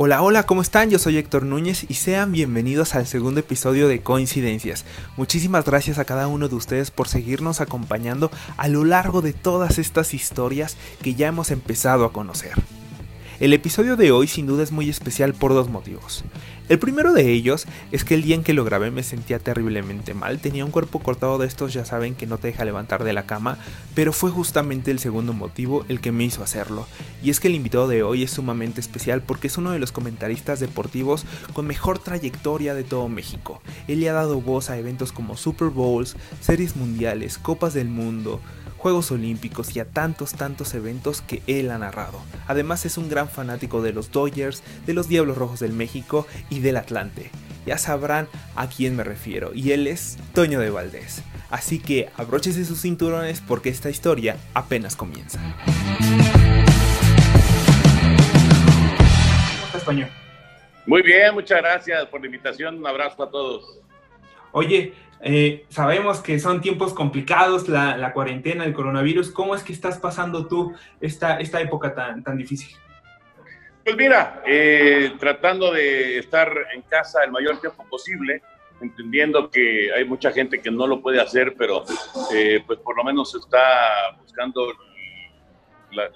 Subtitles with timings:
[0.00, 0.90] Hola, hola, ¿cómo están?
[0.90, 4.84] Yo soy Héctor Núñez y sean bienvenidos al segundo episodio de Coincidencias.
[5.16, 9.76] Muchísimas gracias a cada uno de ustedes por seguirnos acompañando a lo largo de todas
[9.80, 12.52] estas historias que ya hemos empezado a conocer.
[13.40, 16.24] El episodio de hoy sin duda es muy especial por dos motivos.
[16.68, 20.12] El primero de ellos es que el día en que lo grabé me sentía terriblemente
[20.12, 23.12] mal, tenía un cuerpo cortado de estos ya saben que no te deja levantar de
[23.12, 23.56] la cama,
[23.94, 26.88] pero fue justamente el segundo motivo el que me hizo hacerlo,
[27.22, 29.92] y es que el invitado de hoy es sumamente especial porque es uno de los
[29.92, 33.62] comentaristas deportivos con mejor trayectoria de todo México.
[33.86, 38.40] Él le ha dado voz a eventos como Super Bowls, series mundiales, Copas del Mundo,
[38.78, 42.20] Juegos Olímpicos y a tantos tantos eventos que él ha narrado.
[42.46, 46.60] Además es un gran fanático de los Dodgers, de los Diablos Rojos del México y
[46.60, 47.32] del Atlante.
[47.66, 51.24] Ya sabrán a quién me refiero y él es Toño de Valdés.
[51.50, 55.40] Así que abróchese sus cinturones porque esta historia apenas comienza.
[59.54, 60.08] ¿Cómo estás, Toño?
[60.86, 62.78] Muy bien, muchas gracias por la invitación.
[62.78, 63.80] Un abrazo a todos.
[64.52, 69.30] Oye, eh, sabemos que son tiempos complicados, la, cuarentena, el coronavirus.
[69.30, 72.76] ¿Cómo es que estás pasando tú esta, esta época tan, tan difícil?
[73.84, 78.42] Pues mira, eh, tratando de estar en casa el mayor tiempo posible,
[78.80, 81.84] entendiendo que hay mucha gente que no lo puede hacer, pero
[82.32, 84.72] eh, pues por lo menos está buscando
[85.90, 86.10] la,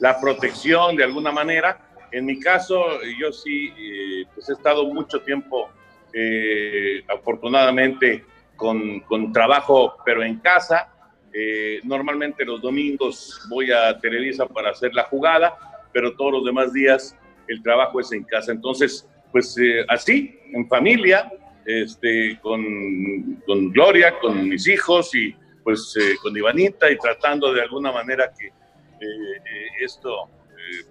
[0.00, 1.78] la, protección de alguna manera.
[2.10, 2.82] En mi caso,
[3.18, 5.70] yo sí, pues he estado mucho tiempo
[6.14, 8.24] eh, afortunadamente
[8.56, 10.88] con, con, trabajo, pero en casa.
[11.32, 15.56] Eh, normalmente los domingos voy a Televisa para hacer la jugada,
[15.92, 17.16] pero todos los demás días
[17.48, 18.52] el trabajo es en casa.
[18.52, 21.32] Entonces, pues eh, así, en familia,
[21.64, 27.92] este, con, con, Gloria, con mis hijos y pues con Ivanita y tratando de alguna
[27.92, 28.50] manera que
[29.80, 30.28] esto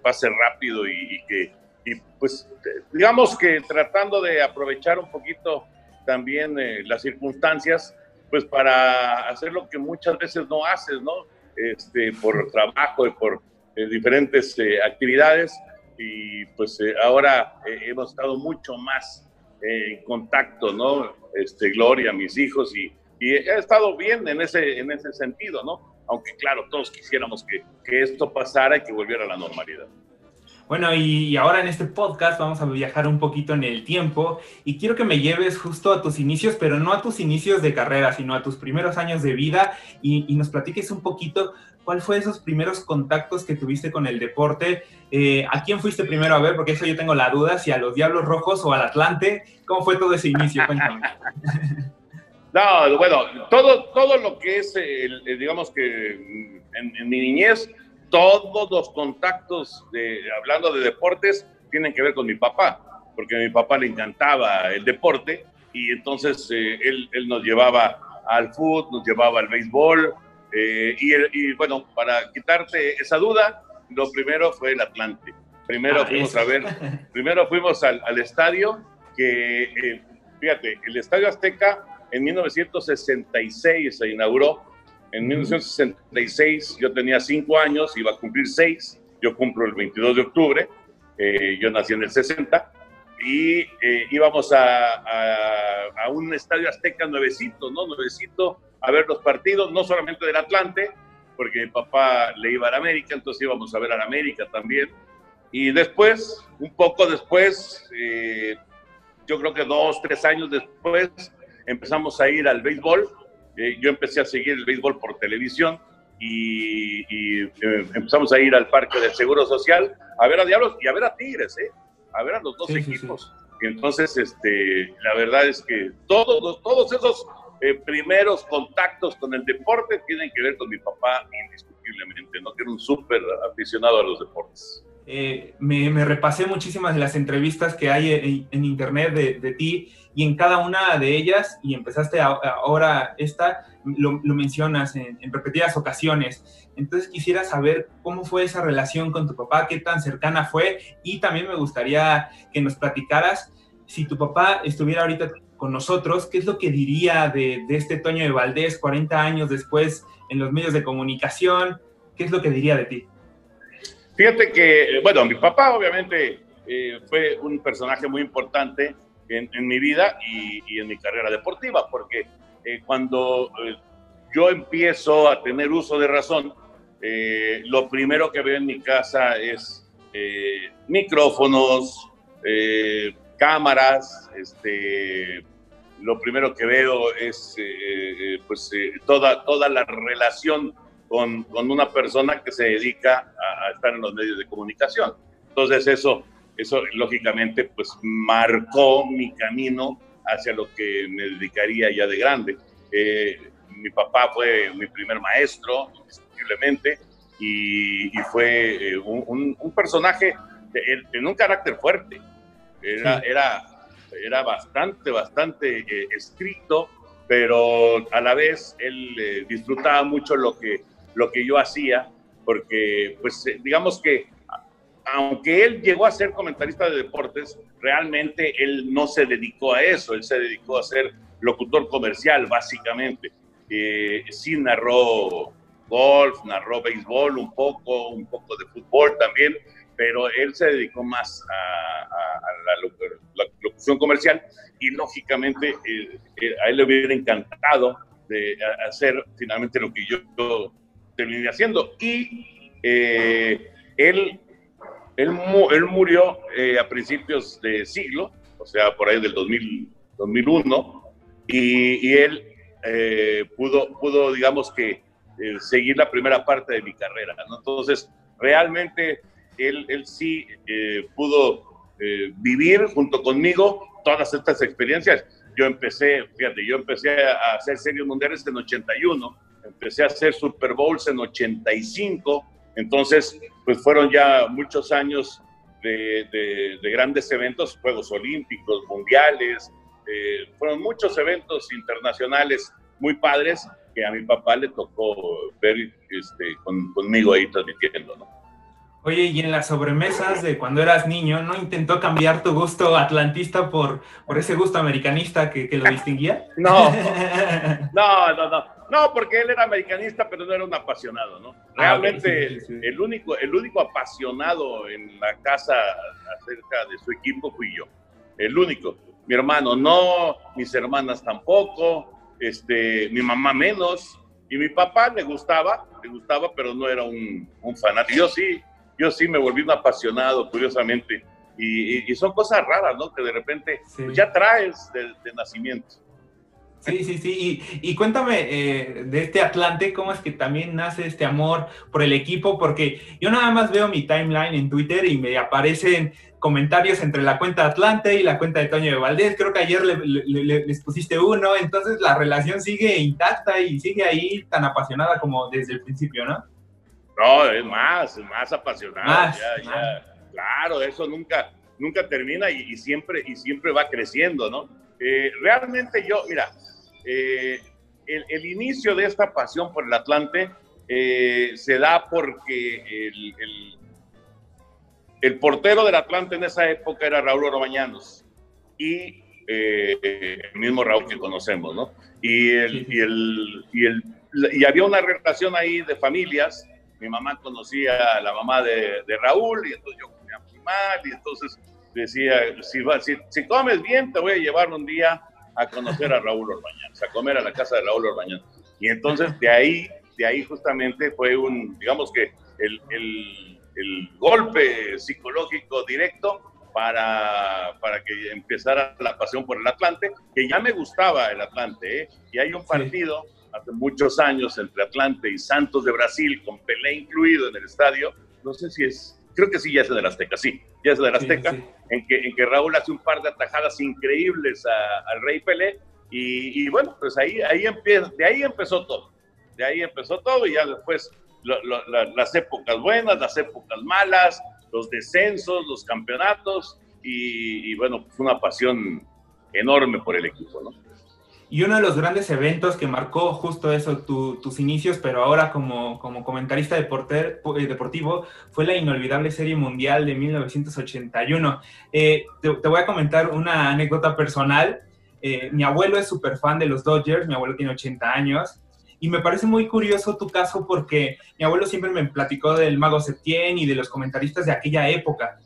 [0.02, 2.48] pase rápido y, y que y pues
[2.92, 5.66] digamos que tratando de aprovechar un poquito
[6.06, 7.94] también eh, las circunstancias,
[8.30, 11.26] pues para hacer lo que muchas veces no haces, ¿no?
[11.56, 13.42] Este, por trabajo y por
[13.76, 15.52] eh, diferentes eh, actividades.
[15.98, 19.28] Y pues ahora hemos estado mucho más
[19.60, 21.14] en contacto, ¿no?
[21.34, 25.94] Este, Gloria, mis hijos, y, y he estado bien en ese, en ese sentido, ¿no?
[26.08, 29.86] Aunque claro, todos quisiéramos que, que esto pasara y que volviera a la normalidad.
[30.68, 34.78] Bueno, y, ahora en este podcast vamos a viajar un poquito en el tiempo y
[34.78, 38.12] quiero que me lleves justo a tus inicios, pero no a tus inicios de carrera,
[38.12, 41.52] sino a tus primeros años de vida y, nos platiques un poquito
[41.84, 44.84] cuál fue esos primeros contactos que tuviste con el deporte.
[45.10, 46.56] Eh, ¿A quién fuiste primero a ver?
[46.56, 49.44] Porque eso yo tengo la duda, si a los Diablos Rojos o al Atlante.
[49.66, 50.64] ¿Cómo fue todo ese inicio?
[50.66, 51.00] Cuéntame.
[52.52, 54.74] No, bueno, todo, todo lo que es,
[55.38, 57.68] digamos que en, en mi niñez,
[58.12, 63.38] todos los contactos, de, hablando de deportes, tienen que ver con mi papá, porque a
[63.38, 68.98] mi papá le encantaba el deporte y entonces eh, él, él, nos llevaba al fútbol,
[68.98, 70.14] nos llevaba al béisbol
[70.52, 75.32] eh, y, y, bueno, para quitarte esa duda, lo primero fue el Atlante.
[75.66, 76.64] Primero ah, fuimos a ver,
[77.12, 78.84] primero fuimos al, al estadio
[79.16, 80.02] que, eh,
[80.38, 84.62] fíjate, el Estadio Azteca en 1966 se inauguró
[85.12, 90.22] en 1966 yo tenía cinco años, iba a cumplir seis, yo cumplo el 22 de
[90.22, 90.68] octubre,
[91.18, 92.72] eh, yo nací en el 60,
[93.24, 94.94] y eh, íbamos a,
[95.94, 97.86] a, un estadio azteca nuevecito, ¿no?
[97.86, 100.90] Nuevecito, a ver los partidos, no solamente del Atlante,
[101.36, 104.48] porque mi papá le iba a la América, entonces íbamos a ver a la América
[104.50, 104.90] también.
[105.52, 108.56] Y después, un poco después, eh,
[109.26, 111.10] yo creo que dos, tres años después,
[111.66, 113.08] empezamos a ir al béisbol
[113.56, 115.78] eh, yo empecé a seguir el béisbol por televisión
[116.18, 117.02] y,
[117.42, 117.52] eh,
[117.94, 121.04] empezamos a ir al Parque del Seguro Social a ver a Diablos y a ver
[121.04, 121.70] a Tigres, ¿eh?
[122.12, 123.32] a ver a los dos equipos.
[123.60, 127.26] Entonces, este, la verdad es que todos, todos esos
[127.60, 132.52] eh, primeros contactos con el deporte tienen que ver con mi papá indiscutiblemente, ¿no?
[132.54, 133.20] que era un súper
[133.50, 134.84] aficionado a los deportes.
[135.58, 140.36] Me, repasé muchísimas de las entrevistas que hay en, internet de, de ti y en
[140.36, 146.68] cada una de ellas, y empezaste ahora esta, lo, mencionas en, repetidas ocasiones.
[146.76, 151.20] Entonces quisiera saber cómo fue esa relación con tu papá, qué tan cercana fue, y
[151.20, 153.52] también me gustaría que nos platicaras
[153.86, 158.24] si tu papá estuviera ahorita con nosotros, ¿qué es lo que diría de, este Toño
[158.24, 161.80] de Valdés 40 años después en los medios de comunicación?
[162.16, 163.06] ¿Qué es lo que diría de ti?
[164.22, 168.94] Fíjate que, bueno, mi papá obviamente eh, fue un personaje muy importante
[169.28, 172.28] en, mi vida y, en mi carrera deportiva, porque
[172.64, 173.74] eh, cuando eh,
[174.32, 176.54] yo empiezo a tener uso de razón,
[177.00, 182.08] eh, lo primero que veo en mi casa es eh, micrófonos,
[182.44, 185.42] eh, cámaras, este,
[186.00, 188.70] lo primero que veo es eh, pues
[189.04, 190.72] toda, toda la relación
[191.12, 195.12] con, con, una persona que se dedica a, estar en los medios de comunicación.
[195.46, 196.24] Entonces eso,
[196.56, 202.56] eso lógicamente pues marcó mi camino hacia lo que me dedicaría ya de grande.
[203.76, 206.98] mi papá fue mi primer maestro, indiscutiblemente,
[207.38, 210.34] y, fue eh, un, un, personaje
[210.72, 212.22] de, un carácter fuerte.
[212.80, 213.62] Era, era,
[214.24, 216.88] era bastante, bastante eh, estricto,
[217.28, 222.08] pero a la vez él eh, disfrutaba mucho lo que, lo que yo hacía,
[222.44, 224.26] porque, pues, digamos que
[225.04, 230.14] aunque él llegó a ser comentarista de deportes, realmente él no se dedicó a eso,
[230.14, 233.32] él se dedicó a ser locutor comercial, básicamente.
[233.68, 235.52] Eh, sí narró
[235.88, 239.56] golf, narró béisbol un poco, un poco de fútbol también,
[239.96, 242.08] pero él se dedicó más a,
[242.64, 244.42] la, locución comercial
[244.80, 247.98] y lógicamente eh, eh, a él le hubiera encantado
[248.28, 248.56] de
[248.88, 250.72] hacer finalmente lo que yo,
[251.24, 251.94] terminé haciendo.
[252.00, 252.46] Y
[252.82, 254.40] eh, él,
[255.16, 255.38] él,
[255.70, 256.38] él, murió
[256.80, 259.88] a principios de siglo, o sea, por ahí del 2000,
[260.18, 261.14] 2001,
[261.48, 262.44] y, y él
[263.56, 265.02] pudo, pudo, digamos que,
[265.38, 267.34] eh, seguir la primera parte de mi carrera.
[267.48, 267.58] ¿no?
[267.58, 268.08] Entonces,
[268.38, 269.20] realmente
[269.56, 271.64] él, él sí eh, pudo
[271.98, 275.24] eh, vivir junto conmigo todas estas experiencias.
[275.56, 280.74] Yo empecé, fíjate, yo empecé a hacer series mundiales en 81, empecé a hacer Super
[280.74, 282.44] Bowls en 85,
[282.76, 285.42] entonces, pues fueron ya muchos años
[285.82, 286.26] de,
[286.80, 289.70] de, grandes eventos, Juegos Olímpicos, Mundiales,
[290.58, 295.16] fueron muchos eventos internacionales muy padres que a mi papá le tocó
[295.60, 295.76] ver
[296.08, 296.56] este,
[296.94, 298.42] conmigo ahí transmitiendo, ¿no?
[299.04, 303.68] Oye, y en las sobremesas de cuando eras niño, ¿no intentó cambiar tu gusto atlantista
[303.68, 306.46] por, por ese gusto americanista que, que lo distinguía?
[306.56, 306.90] No,
[307.92, 311.54] no, no, no, no, porque él era americanista, pero no era un apasionado, ¿no?
[311.78, 315.74] Ah, Realmente El, único, el único apasionado en la casa
[316.36, 317.84] acerca de su equipo fui yo,
[318.36, 318.98] el único.
[319.26, 325.86] Mi hermano no, mis hermanas tampoco, este, mi mamá menos, y mi papá le gustaba,
[326.02, 328.18] le gustaba, pero no era un, un fanático.
[328.18, 328.62] Yo sí,
[328.98, 331.24] yo sí me volví un apasionado, curiosamente,
[331.56, 333.14] y, son cosas raras, ¿no?
[333.14, 335.96] Que de repente pues, ya traes de, nacimiento.
[336.82, 337.62] Sí, sí, sí.
[337.80, 342.12] Y, cuéntame eh, de este Atlante, ¿cómo es que también nace este amor por el
[342.12, 342.58] equipo?
[342.58, 347.38] Porque yo nada más veo mi timeline en Twitter y me aparecen comentarios entre la
[347.38, 349.36] cuenta Atlante y la cuenta de Toño de Valdés.
[349.38, 354.64] Creo que ayer les pusiste uno, entonces la relación sigue intacta y sigue ahí tan
[354.64, 356.44] apasionada como desde el principio, ¿no?
[357.16, 359.32] No, es más, es más apasionada.
[360.32, 364.68] Claro, eso nunca, nunca termina y, siempre, y siempre va creciendo, ¿no?
[364.98, 366.50] Eh, realmente yo, mira,
[367.04, 367.60] eh,
[368.06, 370.50] el, inicio de esta pasión por el Atlante
[370.88, 373.78] eh, se da porque el
[375.22, 378.24] el portero del Atlante en esa época era Raúl Oromañanos
[378.76, 379.96] y eh,
[380.52, 381.92] el mismo Raúl que conocemos, ¿no?
[382.20, 384.02] Y, el, y, el, y, el,
[384.52, 386.68] y había una relación ahí de familias.
[387.00, 391.00] Mi mamá conocía a la mamá de, de Raúl y entonces yo comía muy mal
[391.04, 391.58] y entonces
[391.94, 395.22] decía, si, si, si, comes bien, te voy a llevar un día
[395.56, 398.44] a conocer a Raúl Orbañanos, a comer a la casa de Raúl Orbañanos.
[398.80, 404.98] Y entonces de ahí, de ahí justamente fue un, digamos que el, el el golpe
[404.98, 406.40] psicológico directo
[406.74, 412.02] para, para que empezara la pasión por el Atlante, que ya me gustaba el Atlante,
[412.02, 412.08] ¿eh?
[412.32, 416.94] y hay un partido hace muchos años entre Atlante y Santos de Brasil, con Pelé
[416.94, 420.36] incluido en el estadio, no sé si es, creo que sí, ya es el Azteca,
[420.36, 421.56] sí, ya es el Azteca,
[421.90, 425.78] En, que, en que Raúl hace un par de atajadas increíbles al Rey Pelé,
[426.10, 429.12] y, y, bueno, pues ahí, ahí empieza, de ahí empezó todo,
[429.56, 431.10] de ahí empezó todo, y ya después
[432.14, 434.40] las épocas buenas, las épocas malas,
[434.72, 439.06] los descensos, los campeonatos y, bueno, pues una pasión
[439.52, 440.70] enorme por el equipo, ¿no?
[441.52, 445.98] Y uno de los grandes eventos que marcó justo eso, tus inicios, pero ahora como,
[445.98, 446.88] como comentarista eh,
[447.68, 451.60] deportivo, fue la inolvidable Serie Mundial de 1981.
[451.92, 454.80] Eh, te, voy a comentar una anécdota personal.
[455.20, 458.58] Eh, mi abuelo es súper fan de los Dodgers, mi abuelo tiene 80 años,
[458.98, 462.98] y me parece muy curioso tu caso porque mi abuelo siempre me platicó del mago
[462.98, 465.38] Septién y de los comentaristas de aquella época.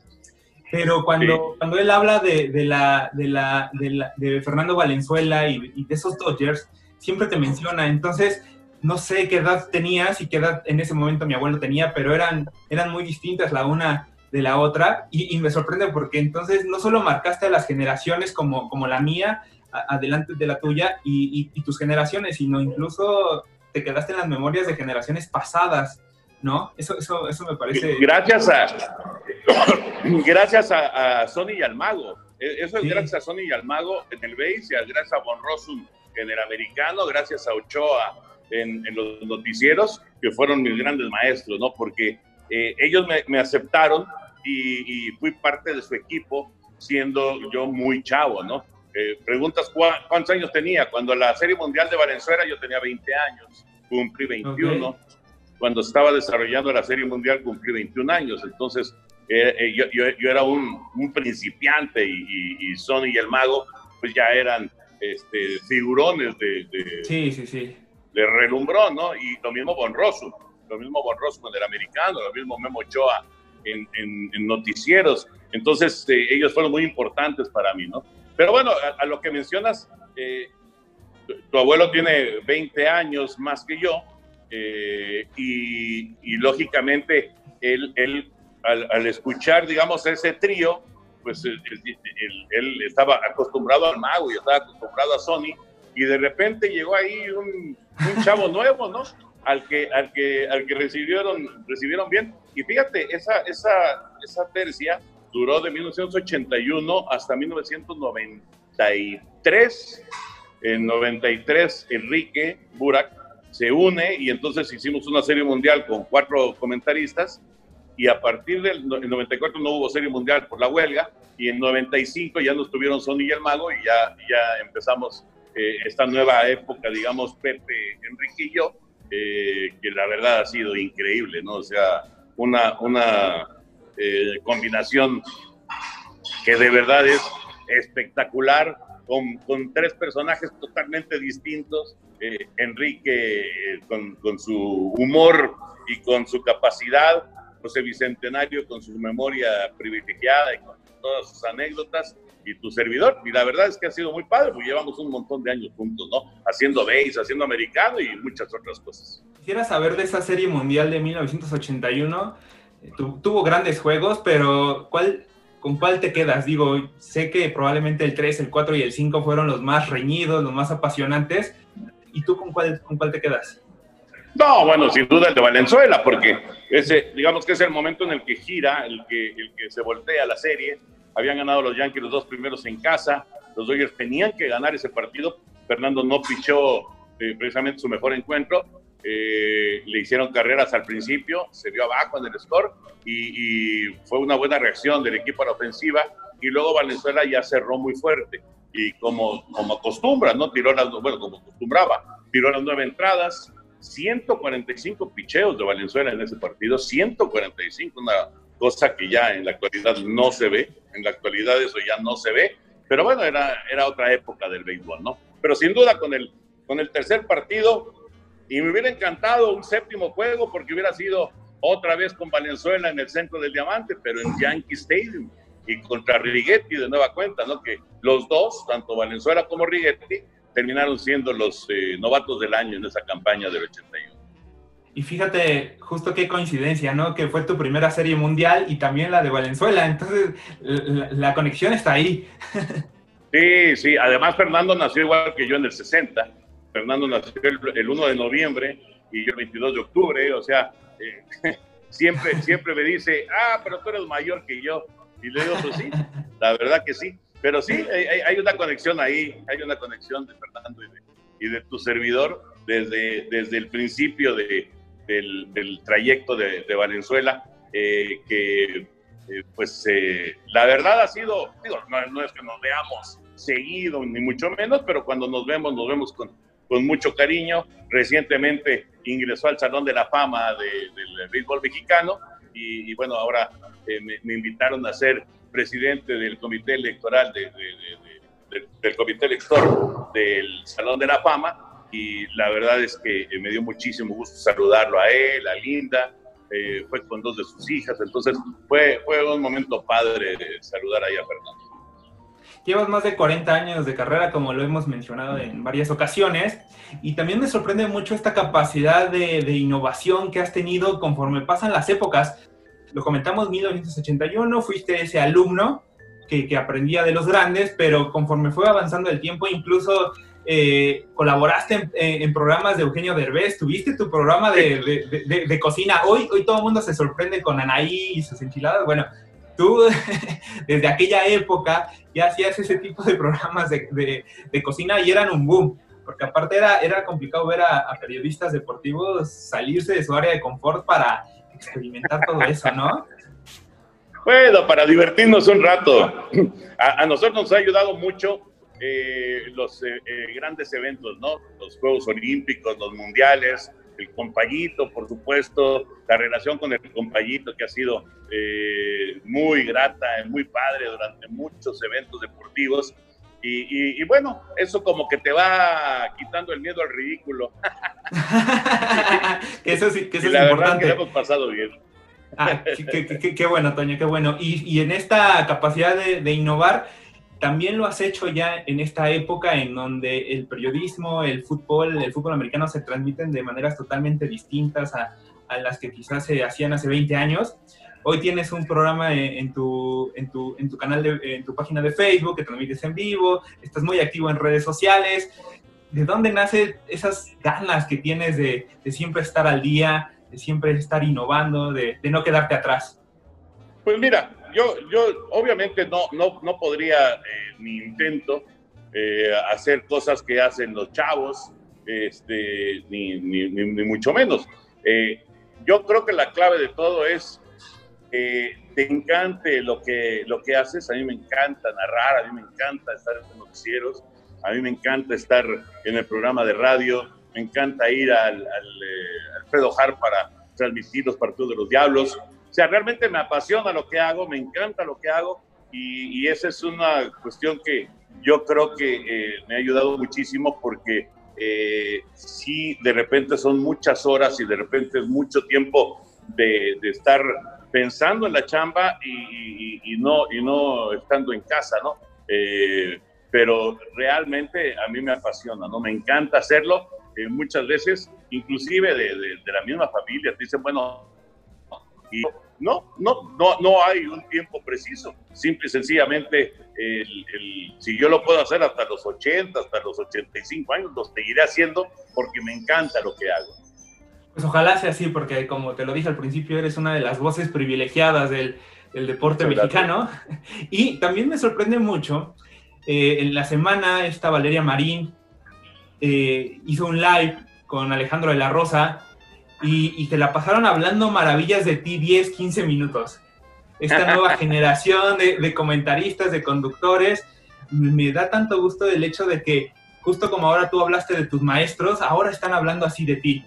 [0.71, 3.71] Pero cuando, cuando él habla de, de la, de, la,
[4.17, 6.69] de, Fernando Valenzuela y, de esos Dodgers,
[6.99, 7.87] siempre te menciona.
[7.87, 8.43] Entonces,
[8.83, 12.15] no sé qué edad tenías y qué edad en ese momento mi abuelo tenía, pero
[12.15, 13.53] eran, eran muy distintas.
[13.53, 17.67] La una de la otra y, me sorprende porque entonces no solo marcaste a las
[17.67, 19.43] generaciones como, como la mía,
[19.89, 24.75] adelante de la tuya y, tus generaciones, sino incluso te quedaste en las memorias de
[24.75, 26.01] generaciones pasadas,
[26.43, 26.73] ¿no?
[26.77, 27.97] Eso, eso, eso me parece...
[28.01, 28.67] Gracias a,
[30.27, 32.17] gracias a, Sony y al Mago.
[32.39, 35.43] E, eso es gracias a Sony y al Mago en el base, gracias a Von
[35.43, 38.19] Rossum en el americano, gracias a Ochoa
[38.51, 41.73] en, los noticieros, que fueron mis grandes maestros, ¿no?
[41.75, 42.19] Porque
[42.51, 44.07] eh, ellos me, aceptaron
[44.45, 48.65] y, fui parte de su equipo siendo yo muy chavo, ¿no?
[48.95, 50.89] Eh, preguntas cuántos años tenía.
[50.89, 54.97] Cuando la Serie Mundial de Valenzuela yo tenía 20 años, cumplí 21.
[55.59, 58.43] Cuando estaba desarrollando la Serie Mundial cumplí 21 años.
[58.45, 58.95] Entonces
[59.29, 63.67] eh, yo, yo, era un, un principiante y, y, Sony y el Mago
[64.01, 64.71] pues ya eran
[65.01, 66.67] este, figurones de,
[67.03, 67.77] sí, sí, sí.
[68.13, 69.17] de relumbrón, ¿no?
[69.17, 70.33] Y lo mismo Bonroso,
[70.69, 73.27] lo mismo Bonroso con el americano, lo mismo Memo Ochoa
[73.65, 75.27] en, en, noticieros.
[75.53, 78.05] Entonces, eh, ellos fueron muy importantes para mí, ¿no?
[78.37, 80.49] Pero bueno, a, lo que mencionas, eh,
[81.51, 84.03] tu, abuelo tiene 20 años más que yo
[84.51, 88.31] eh, y, y, lógicamente él, él
[88.63, 90.83] al, al, escuchar, digamos, ese trío,
[91.27, 91.61] pues él,
[92.87, 95.57] estaba acostumbrado al mago y estaba acostumbrado a Sony,
[95.97, 97.77] y de repente llegó ahí un,
[98.23, 99.03] chavo nuevo, ¿no?
[99.45, 102.33] Al que, al que, al que recibieron, recibieron bien.
[102.55, 105.01] Y fíjate, esa, esa, esa tercia
[105.33, 110.05] duró de 1981 hasta 1993.
[110.63, 113.13] En 93, Enrique Burak
[113.57, 117.41] se une y entonces hicimos una serie mundial con cuatro comentaristas
[117.97, 122.41] y a partir del 94 no hubo serie mundial por la huelga y en 95
[122.41, 126.91] ya nos tuvieron Sony y el Mago y ya, ya empezamos eh, esta nueva época,
[126.91, 128.75] digamos, Pepe, Enrique y yo,
[129.11, 131.55] eh, que la verdad ha sido increíble, ¿no?
[131.55, 132.03] O sea,
[132.37, 133.49] una, una
[133.97, 135.23] eh, combinación
[136.45, 137.23] que de verdad es
[137.69, 141.97] espectacular, con, con tres personajes totalmente distintos,
[142.57, 143.45] Enrique
[143.89, 145.55] con, con su humor
[145.89, 147.25] y con su capacidad,
[147.63, 153.19] José Bicentenario con su memoria privilegiada y con todas sus anécdotas y tu servidor.
[153.25, 155.73] Y la verdad es que ha sido muy padre, porque llevamos un montón de años
[155.77, 156.33] juntos, ¿no?
[156.47, 159.23] Haciendo base, haciendo americano y muchas otras cosas.
[159.39, 162.37] Quisiera saber de esa serie mundial de 1981.
[162.83, 162.91] Eh,
[163.23, 165.27] tuvo grandes juegos, pero ¿cuál,
[165.67, 166.47] ¿con cuál te quedas?
[166.47, 170.45] Digo, sé que probablemente el 3, el 4 y el 5 fueron los más reñidos,
[170.45, 171.57] los más apasionantes.
[172.13, 173.61] ¿Y tú con cuál, con cuál te quedas?
[174.37, 176.39] No, bueno, sin duda el de Valenzuela, porque
[176.71, 179.83] ese, digamos que es el momento en el que gira, el que, el que se
[179.83, 180.79] voltea la serie.
[181.17, 184.89] Habían ganado los Yankees los dos primeros en casa, los Dodgers tenían que ganar ese
[184.89, 185.41] partido.
[185.67, 186.83] Fernando no pichó
[187.19, 188.65] eh, precisamente su mejor encuentro,
[189.09, 192.73] eh, le hicieron carreras al principio, se vio abajo en el score
[193.05, 196.03] y, y, fue una buena reacción del equipo a la ofensiva
[196.41, 200.51] y luego Valenzuela ya cerró muy fuerte y como, como acostumbra, ¿no?
[200.51, 206.37] Tiró las, bueno, como acostumbraba, tiró las nueve entradas, 145 picheos de Valenzuela en ese
[206.37, 208.13] partido, 145, una
[208.59, 212.17] cosa que ya en la actualidad no se ve, en la actualidad eso ya no
[212.17, 212.57] se ve,
[212.89, 215.19] pero bueno, era, era otra época del béisbol, ¿no?
[215.41, 216.33] Pero sin duda con el,
[216.67, 217.95] con el tercer partido,
[218.49, 223.01] y me hubiera encantado un séptimo juego porque hubiera sido otra vez con Valenzuela en
[223.01, 225.31] el centro del diamante, pero en Yankee Stadium
[225.67, 227.63] y contra Righetti de nueva cuenta, ¿no?
[227.63, 230.23] Que los dos, tanto Valenzuela como Righetti,
[230.55, 234.17] terminaron siendo los eh, novatos del año en esa campaña del 81.
[234.95, 237.15] Y fíjate, justo qué coincidencia, ¿no?
[237.15, 239.85] Que fue tu primera serie mundial y también la de Valenzuela.
[239.85, 240.31] Entonces,
[240.63, 242.29] la, conexión está ahí.
[243.33, 243.97] Sí, sí.
[243.99, 246.27] Además, Fernando nació igual que yo en el 60.
[246.77, 248.79] Fernando nació el, 1 de noviembre
[249.11, 250.33] y yo el 22 de octubre.
[250.35, 251.57] O sea, eh,
[251.89, 254.85] siempre, siempre me dice, ah, pero tú eres mayor que yo.
[255.23, 255.91] Y le digo, pues sí,
[256.39, 257.19] la verdad que sí.
[257.41, 260.83] Pero sí, hay, una conexión ahí, hay una conexión de Fernando
[261.41, 264.71] y de, tu servidor desde, desde el principio de,
[265.07, 269.85] del, trayecto de, Valenzuela, eh, que eh, pues
[270.49, 275.05] la verdad ha sido, digo, no, es que nos veamos seguido, ni mucho menos, pero
[275.05, 276.31] cuando nos vemos, nos vemos con,
[276.69, 277.67] con mucho cariño.
[277.91, 282.19] Recientemente ingresó al Salón de la Fama del béisbol mexicano
[282.53, 283.51] y, bueno, ahora
[283.87, 291.07] me, me, invitaron a ser presidente del comité electoral del comité elector del Salón de
[291.07, 295.47] la Fama y la verdad es que eh, me dio muchísimo gusto saludarlo a él,
[295.47, 296.15] a Linda,
[296.51, 298.37] eh, fue con dos de sus hijas, entonces
[298.69, 301.66] fue, fue un momento padre de saludar ahí a Fernando.
[302.65, 306.59] Llevas más de 40 años de carrera, como lo hemos mencionado en varias ocasiones,
[307.03, 311.73] y también me sorprende mucho esta capacidad de, de innovación que has tenido conforme pasan
[311.73, 312.49] las épocas
[312.97, 315.83] lo comentamos, 1981, fuiste ese alumno
[316.27, 320.13] que, que aprendía de los grandes, pero conforme fue avanzando el tiempo, incluso
[320.47, 326.01] eh, colaboraste en, programas de Eugenio Derbez, tuviste tu programa de, de, cocina.
[326.07, 328.87] Hoy, hoy todo el mundo se sorprende con Anaí y sus enchiladas.
[328.87, 329.05] Bueno,
[329.57, 329.81] tú
[330.67, 334.25] desde aquella época ya hacías ese tipo de programas de,
[334.63, 339.95] cocina y eran un boom, porque aparte era, era complicado ver a, periodistas deportivos salirse
[339.95, 343.07] de su área de confort para experimentar todo eso, ¿no?
[344.25, 346.13] Bueno, para divertirnos un rato.
[346.79, 348.41] A, nosotros nos ha ayudado mucho
[348.81, 351.39] eh, los eh, eh, grandes eventos, ¿no?
[351.61, 357.65] Los Juegos Olímpicos, los Mundiales, el compayito, por supuesto, la relación con el compayito que
[357.65, 362.95] ha sido eh, muy grata, muy padre durante muchos eventos deportivos.
[363.49, 367.53] Y, bueno, eso como que te va quitando el miedo al ridículo.
[369.65, 371.71] eso sí, que eso la verdad que hemos pasado bien.
[372.37, 374.37] Ah, qué, bueno, Toño, qué bueno.
[374.41, 376.89] Y, en esta capacidad de, de innovar,
[377.39, 382.13] también lo has hecho ya en esta época en donde el periodismo, el fútbol, el
[382.13, 385.17] fútbol americano se transmiten de maneras totalmente distintas a,
[385.49, 387.57] a las que quizás se hacían hace 20 años.
[388.03, 391.83] Hoy tienes un programa en, tu, en, tu, en tu canal, de, en tu página
[391.83, 395.31] de Facebook que transmites en vivo, estás muy activo en redes sociales.
[395.91, 400.71] ¿De dónde nacen esas ganas que tienes de, de, siempre estar al día, de siempre
[400.73, 403.01] estar innovando, de, de no quedarte atrás?
[403.83, 407.21] Pues mira, yo, yo obviamente no, no, no podría, eh,
[407.59, 408.43] ni intento,
[408.95, 411.53] eh, hacer cosas que hacen los chavos,
[411.87, 414.49] este, ni, ni, ni, mucho menos.
[414.83, 415.23] Eh,
[415.67, 417.41] yo creo que la clave de todo es
[418.11, 420.91] que te encante lo que, lo que haces.
[420.91, 424.03] A mí me encanta narrar, a mí me encanta estar en los noticieros,
[424.43, 425.45] a mí me encanta estar
[425.85, 431.17] en el programa de radio, me encanta ir al, al Alfredo Har para transmitir los
[431.17, 432.19] partidos de los Diablos
[432.53, 435.43] sea, realmente me apasiona lo que hago, me encanta lo que hago
[435.73, 437.89] y, esa es una cuestión que
[438.23, 444.07] yo creo que eh, me ha ayudado muchísimo porque eh, sí, de repente son muchas
[444.07, 447.23] horas y de repente es mucho tiempo de, estar
[447.71, 451.97] pensando en la chamba y, no, y no estando en casa, ¿no?
[452.29, 452.99] Eh,
[453.31, 455.79] pero realmente a mí me apasiona, ¿no?
[455.79, 456.89] Me encanta hacerlo.
[457.29, 461.07] muchas veces, inclusive de, de, la misma familia, te dicen, bueno,
[462.11, 462.23] y
[462.59, 465.15] no, no, no, no hay un tiempo preciso.
[465.33, 466.53] Simple y sencillamente,
[467.79, 471.89] si yo lo puedo hacer hasta los 80, hasta los 85 años, lo seguiré haciendo
[472.15, 473.55] porque me encanta lo que hago.
[474.35, 477.19] Pues ojalá sea así, porque como te lo dije al principio, eres una de las
[477.19, 478.59] voces privilegiadas del,
[478.93, 480.09] deporte mexicano.
[480.71, 482.35] Y también me sorprende mucho,
[482.87, 485.15] eh, en la semana esta Valeria Marín
[486.01, 489.07] eh, hizo un live con Alejandro de la Rosa
[489.63, 493.21] y, te la pasaron hablando maravillas de ti 10, 15 minutos.
[493.81, 497.27] Esta nueva generación de, comentaristas, de conductores,
[497.71, 501.43] me da tanto gusto del hecho de que, justo como ahora tú hablaste de tus
[501.43, 503.45] maestros, ahora están hablando así de ti.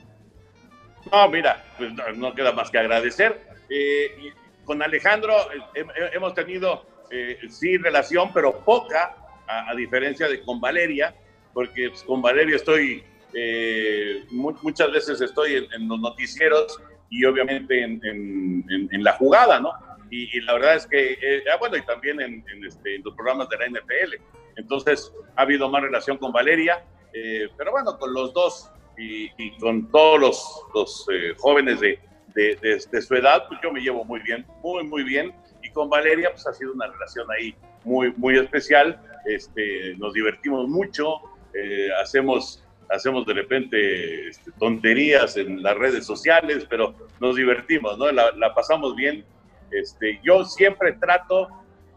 [1.11, 3.47] No, mira, pues no, queda más que agradecer.
[3.69, 4.33] Eh,
[4.65, 5.33] con Alejandro
[5.73, 9.15] eh, hemos tenido, eh, sí, relación, pero poca,
[9.47, 11.15] a, diferencia de con Valeria,
[11.53, 19.03] porque pues, con Valeria estoy eh, muchas veces estoy en, los noticieros y obviamente en,
[19.03, 19.71] la jugada, ¿no?
[20.11, 22.19] Y, la verdad es que, eh, ah, bueno, y también
[22.65, 24.15] este, en, los programas de la NFL.
[24.55, 29.89] Entonces, ha habido más relación con Valeria, eh, pero bueno, con los dos y, con
[29.91, 31.99] todos los, los jóvenes de,
[32.33, 35.33] de, su edad, pues yo me llevo muy bien, muy, muy bien.
[35.61, 38.99] Y con Valeria, pues ha sido una relación ahí muy, muy especial.
[39.25, 41.21] Este, nos divertimos mucho,
[42.01, 48.11] hacemos hacemos de repente este, tonterías en las redes sociales, pero nos divertimos, ¿no?
[48.11, 49.23] La, pasamos bien.
[49.71, 51.47] Este, yo siempre trato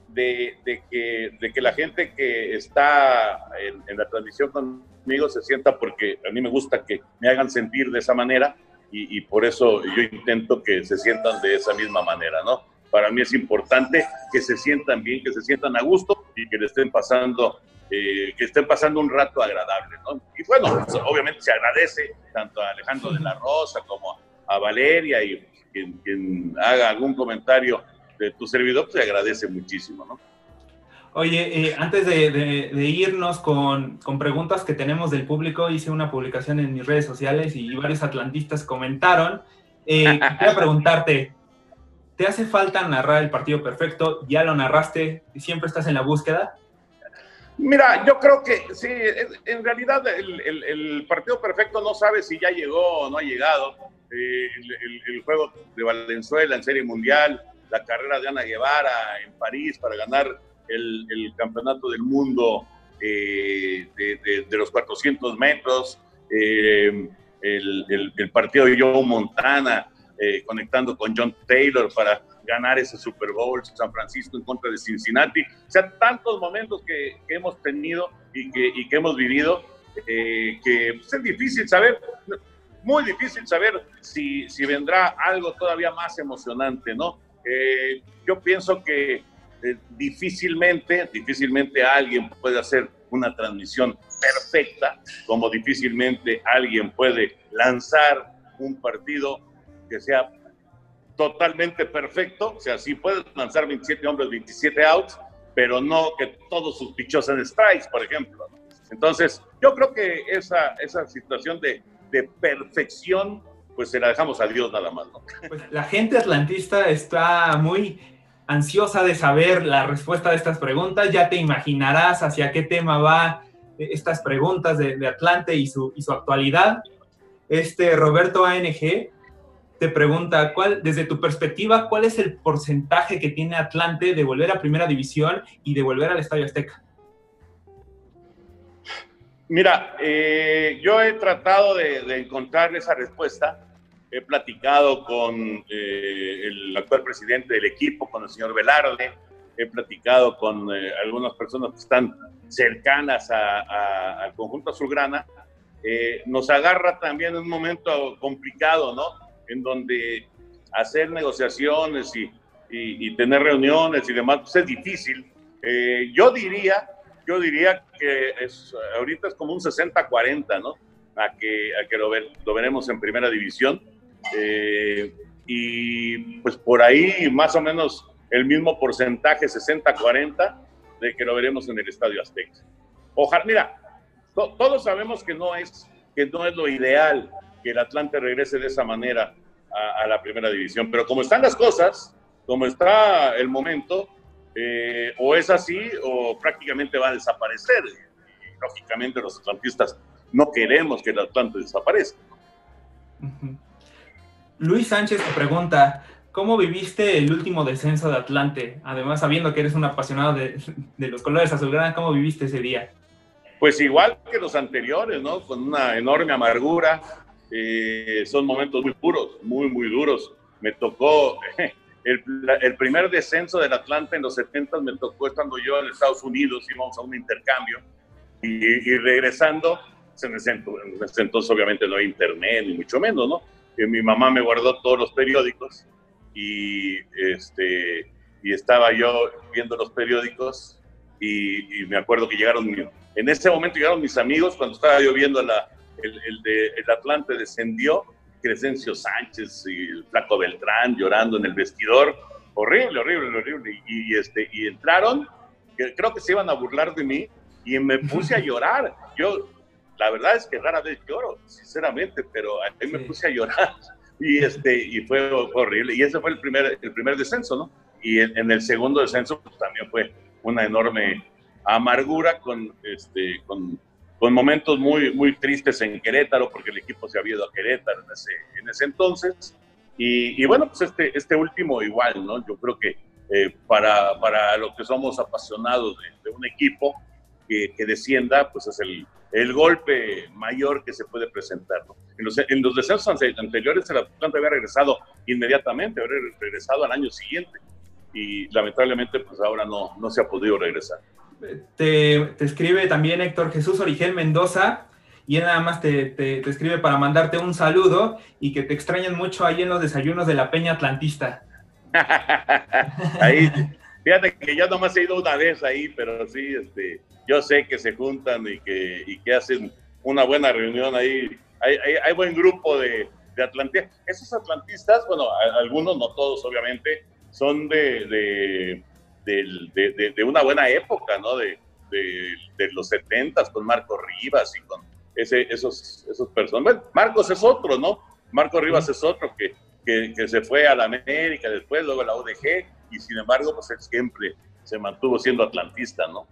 [0.09, 3.47] de, que, de, que, la gente que está
[3.89, 7.91] en, la transmisión conmigo se sienta porque a mí me gusta que me hagan sentir
[7.91, 8.55] de esa manera
[8.91, 12.63] y, y, por eso yo intento que se sientan de esa misma manera, ¿no?
[12.91, 16.59] Para mí es importante que se sientan bien, que se sientan a gusto y que
[16.59, 17.61] le estén pasando
[17.95, 20.19] eh, que estén pasando un rato agradable, ¿no?
[20.35, 25.23] Y bueno, pues, obviamente se agradece tanto a Alejandro de la Rosa como a Valeria
[25.23, 27.83] y quien, haga algún comentario
[28.19, 30.19] de tu servidor, pues se agradece muchísimo, ¿no?
[31.13, 36.61] Oye, eh, antes de, irnos con, con, preguntas que tenemos del público, hice una publicación
[36.61, 39.43] en mis redes sociales y varios atlantistas comentaron.
[39.85, 41.35] Eh, quería preguntarte,
[42.23, 44.25] ¿te hace falta narrar el partido perfecto?
[44.29, 45.25] ¿Ya lo narraste?
[45.35, 46.55] y ¿Siempre estás en la búsqueda?
[47.59, 48.87] Mira, yo creo que sí,
[49.45, 53.75] en realidad el, partido perfecto no sabe si ya llegó o no ha llegado.
[54.13, 54.47] Eh,
[55.09, 59.97] el, juego de Valenzuela en Serie Mundial, la carrera de Ana Guevara en París para
[59.97, 60.29] ganar
[60.69, 62.69] el, campeonato del mundo
[63.01, 65.99] eh, de, los 400 metros,
[66.31, 67.09] eh,
[67.41, 69.89] el, partido de Joe Montana
[70.23, 74.79] eh, conectando con John Taylor para ganar ese Super Bowl San Francisco en contra de
[74.79, 75.43] Cincinnati.
[75.43, 79.65] O sea, tantos momentos que, hemos tenido y que, y que hemos vivido
[80.07, 82.01] que pues, es difícil saber,
[82.83, 87.21] muy difícil saber si, si vendrá algo todavía más emocionante, ¿no?
[87.45, 89.17] Eh, yo pienso que
[89.63, 98.81] eh, difícilmente, difícilmente alguien puede hacer una transmisión perfecta, como difícilmente alguien puede lanzar un
[98.81, 99.52] partido
[99.93, 100.33] que sea
[101.17, 105.19] totalmente perfecto, o sea, sí puede lanzar 27 hombres, 27 outs,
[105.55, 108.47] pero no que todos sus pichos en strikes, por ejemplo.
[108.91, 113.43] Entonces, yo creo que esa, esa situación de, de perfección
[113.77, 115.07] pues se la dejamos a Dios nada más.
[115.13, 115.23] ¿no?
[115.49, 118.01] Pues la gente atlantista está muy
[118.47, 121.11] ansiosa de saber la respuesta de estas preguntas.
[121.11, 123.43] Ya te imaginarás hacia qué tema va
[123.79, 126.83] estas preguntas de, Atlante y su, y su actualidad.
[127.49, 129.11] Este Roberto ANG
[129.83, 134.53] te pregunta, ¿cuál, desde tu perspectiva, cuál es el porcentaje que tiene Atlante de volver
[134.53, 136.85] a Primera División y de volver al Estadio Azteca?
[139.49, 143.67] Mira, eh, yo he tratado de, encontrar esa respuesta.
[144.09, 149.11] He platicado con eh, el actual presidente del equipo, con el señor Velarde.
[149.57, 152.17] He platicado con eh, algunas personas que están
[152.47, 155.27] cercanas al conjunto azulgrana.
[156.27, 159.22] nos agarra también un momento complicado, ¿no?
[159.49, 160.27] En donde
[160.73, 162.31] hacer negociaciones y,
[163.17, 165.31] tener reuniones y demás pues es difícil.
[166.15, 166.89] yo diría
[167.27, 170.75] yo diría que es, ahorita es como un 60-40, ¿no?
[171.17, 172.11] A que, a que lo,
[172.45, 173.81] lo, veremos en primera división.
[174.37, 175.15] Eh,
[175.47, 180.57] y pues por ahí más o menos el mismo porcentaje, 60-40,
[181.01, 182.65] de que lo veremos en el Estadio Azteca.
[183.15, 183.77] Ojalá, mira,
[184.35, 187.31] todos sabemos que no, es, que no es lo ideal
[187.63, 189.35] que el Atlante regrese de esa manera
[189.73, 192.15] a, a la primera división, pero como están las cosas,
[192.47, 194.09] como está el momento,
[194.55, 197.83] eh, o es así o prácticamente va a desaparecer.
[197.87, 198.13] Y,
[198.61, 199.99] lógicamente los atlantistas
[200.31, 202.19] no queremos que el Atlante desaparezca.
[204.59, 208.81] Luis Sánchez te pregunta, ¿cómo viviste el último descenso de Atlante?
[208.85, 210.59] Además, sabiendo que eres un apasionado de,
[210.97, 212.93] los colores azulgrana, ¿cómo viviste ese día?
[213.59, 215.41] Pues igual que los anteriores, ¿no?
[215.41, 217.03] Con una enorme amargura.
[217.55, 220.33] Eh, son momentos muy puros, muy, muy duros.
[220.63, 221.39] Me tocó
[222.05, 226.67] el, primer descenso del Atlanta en los 70 me tocó estando yo en Estados Unidos,
[226.75, 227.81] íbamos a un intercambio
[228.41, 229.79] y, regresando,
[230.23, 230.63] en ese,
[231.19, 233.43] entonces obviamente no hay internet ni mucho menos, ¿no?
[233.77, 235.87] Y mi mamá me guardó todos los periódicos
[236.35, 238.11] y, este,
[238.43, 240.81] y estaba yo viendo los periódicos
[241.21, 245.41] y, me acuerdo que llegaron, en ese momento llegaron mis amigos cuando estaba yo viendo
[245.43, 245.69] la,
[246.03, 248.05] el, el, de, el Atlante descendió
[248.43, 252.15] Crescencio Sánchez y el Flaco Beltrán llorando en el vestidor.
[252.55, 253.83] Horrible, horrible, horrible.
[253.87, 255.27] Y, este, y entraron,
[255.77, 257.29] creo que se iban a burlar de mí,
[257.65, 258.95] y me puse a llorar.
[259.17, 259.49] Yo,
[259.99, 263.75] la verdad es que rara vez lloro, sinceramente, pero ahí me puse a llorar.
[264.19, 265.95] Y, este, y fue horrible.
[265.95, 267.71] Y ese fue el primer, el primer descenso, ¿no?
[268.03, 270.13] Y en, el segundo descenso pues, también fue
[270.43, 271.25] una enorme
[271.65, 273.79] amargura con, este, con
[274.23, 278.05] con momentos muy, muy tristes en Querétaro, porque el equipo se había ido a Querétaro
[278.05, 279.59] en ese, en ese entonces.
[279.99, 282.39] Y, bueno, pues este, este último igual, ¿no?
[282.47, 282.97] Yo creo que
[283.35, 286.95] eh, para, para los que somos apasionados de, un equipo
[287.49, 291.85] que, que, descienda, pues es el, el golpe mayor que se puede presentar.
[291.89, 291.97] ¿no?
[292.17, 297.11] En, los, en los descensos anteriores el Atlante había regresado inmediatamente, había regresado al año
[297.11, 297.59] siguiente
[298.15, 301.01] y lamentablemente pues ahora no, no se ha podido regresar
[301.77, 304.87] te, escribe también Héctor Jesús Origel Mendoza
[305.27, 309.47] y él nada más te, escribe para mandarte un saludo y que te extrañan mucho
[309.47, 311.45] ahí en los desayunos de la Peña Atlantista.
[313.21, 313.51] ahí,
[314.03, 317.79] fíjate que yo nomás he ido una vez ahí, pero sí, este, yo sé que
[317.79, 321.39] se juntan y que, y que hacen una buena reunión ahí.
[321.61, 324.01] Hay, hay, buen grupo de, de atlantistas.
[324.07, 325.25] Esos atlantistas, bueno,
[325.61, 328.83] algunos, no todos obviamente, son de,
[330.25, 331.37] una buena época, ¿no?
[331.37, 331.59] De,
[332.73, 334.81] los 70 con Marco Rivas y con
[335.15, 336.77] ese, esos, esos personas.
[336.95, 337.99] Marcos es otro, ¿no?
[338.31, 339.55] Marco Rivas es otro que,
[339.85, 343.71] que, se fue a la América, después luego a la UDG, y sin embargo, pues
[343.71, 346.27] él siempre se mantuvo siendo atlantista, ¿no?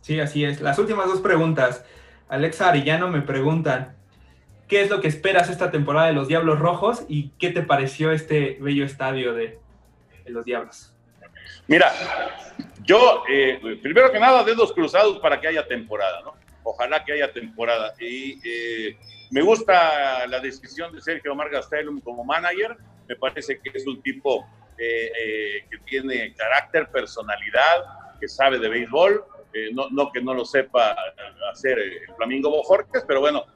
[0.00, 0.60] Sí, así es.
[0.60, 1.84] Las últimas dos preguntas.
[2.28, 3.96] Alexa Arillano me preguntan,
[4.68, 8.10] ¿qué es lo que esperas esta temporada de los Diablos Rojos y qué te pareció
[8.12, 9.58] este bello estadio de,
[10.26, 10.93] los Diablos.
[11.66, 11.92] Mira,
[12.84, 16.34] yo, eh, primero que nada, dedos cruzados para que haya temporada, ¿no?
[16.62, 17.94] Ojalá que haya temporada.
[17.98, 18.98] Y eh,
[19.30, 22.76] me gusta la decisión de Sergio Omar Gastelum como manager.
[23.08, 24.46] Me parece que es un tipo
[24.76, 27.84] eh, que tiene carácter, personalidad,
[28.20, 29.24] que sabe de béisbol.
[29.72, 30.94] no, no, que no lo sepa
[31.50, 33.46] hacer el Flamingo Bojorques, pero bueno,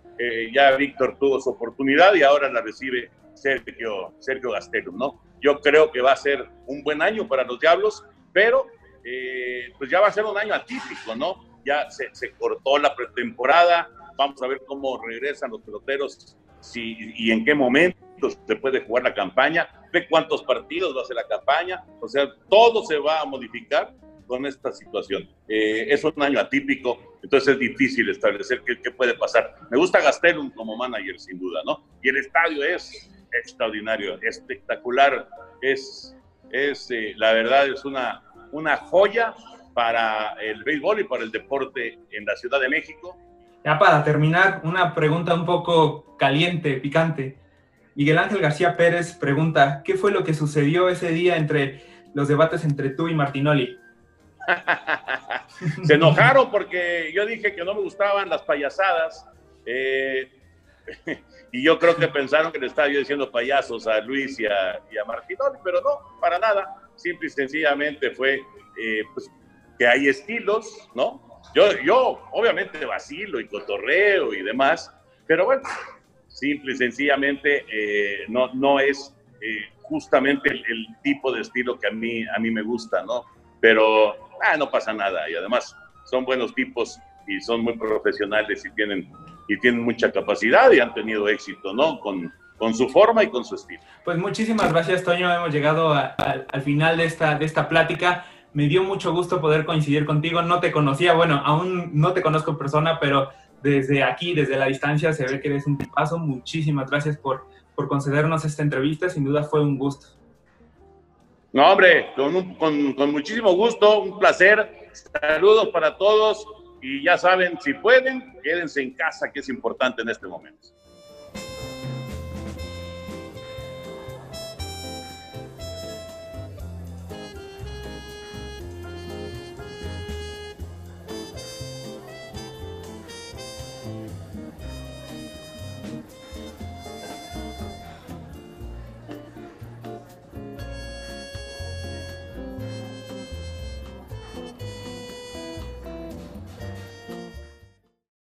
[0.52, 5.27] ya Víctor tuvo su oportunidad y ahora la recibe Sergio, Sergio Gastelum, ¿no?
[5.40, 8.66] Yo creo que va a ser un buen año para los Diablos, pero
[9.04, 11.44] eh, pues ya va a ser un año atípico, ¿no?
[11.64, 17.44] Ya se, cortó la pretemporada, vamos a ver cómo regresan los peloteros si, y en
[17.44, 17.98] qué momento
[18.46, 22.28] se puede jugar la campaña, ve cuántos partidos va a ser la campaña, o sea,
[22.48, 23.94] todo se va a modificar
[24.26, 25.28] con esta situación.
[25.48, 29.54] Eh, es un año atípico, entonces es difícil establecer qué, qué, puede pasar.
[29.70, 31.84] Me gusta Gastelum como manager, sin duda, ¿no?
[32.02, 35.28] Y el estadio es extraordinario, espectacular.
[35.62, 36.16] Es,
[36.50, 39.34] es eh, la verdad, es una, una joya
[39.74, 43.16] para el béisbol y para el deporte en la Ciudad de México.
[43.64, 47.38] Ya para terminar, una pregunta un poco caliente, picante.
[47.94, 51.82] Miguel Ángel García Pérez pregunta, ¿qué fue lo que sucedió ese día entre
[52.14, 53.76] los debates entre tú y Martinoli?
[55.84, 59.26] Se enojaron porque yo dije que no me gustaban las payasadas.
[59.66, 60.30] Eh,
[61.52, 64.80] y yo creo que pensaron que le estaba yo diciendo payasos a Luis y a,
[64.90, 66.74] y a Martinoli, pero no, para nada.
[66.96, 68.40] Simple y sencillamente fue
[68.80, 69.30] eh, pues,
[69.78, 71.22] que hay estilos, ¿no?
[71.54, 74.92] Yo, yo obviamente vacilo y cotorreo y demás,
[75.26, 75.62] pero bueno,
[76.28, 81.86] simple y sencillamente eh, no, no es eh, justamente el, el, tipo de estilo que
[81.86, 83.24] a mí, a mí me gusta, ¿no?
[83.60, 85.74] Pero ah, no pasa nada y además
[86.04, 89.10] son buenos tipos y son muy profesionales y tienen
[89.48, 91.98] y tienen mucha capacidad y han tenido éxito, ¿no?
[92.00, 93.80] Con, con su forma y con su estilo.
[94.04, 95.32] Pues muchísimas gracias, Toño.
[95.32, 98.26] Hemos llegado a, a, al final de esta, de esta plática.
[98.52, 100.42] Me dio mucho gusto poder coincidir contigo.
[100.42, 103.30] No te conocía, bueno, aún no te conozco en persona, pero
[103.62, 106.18] desde aquí, desde la distancia, se ve que eres un tipazo.
[106.18, 109.08] Muchísimas gracias por, por concedernos esta entrevista.
[109.08, 110.08] Sin duda fue un gusto.
[111.52, 114.90] No, hombre, con, un, con, con muchísimo gusto, un placer.
[115.20, 116.46] Saludos para todos
[116.80, 120.68] y ya saben, si pueden, quédense en casa, que es importante en este momento.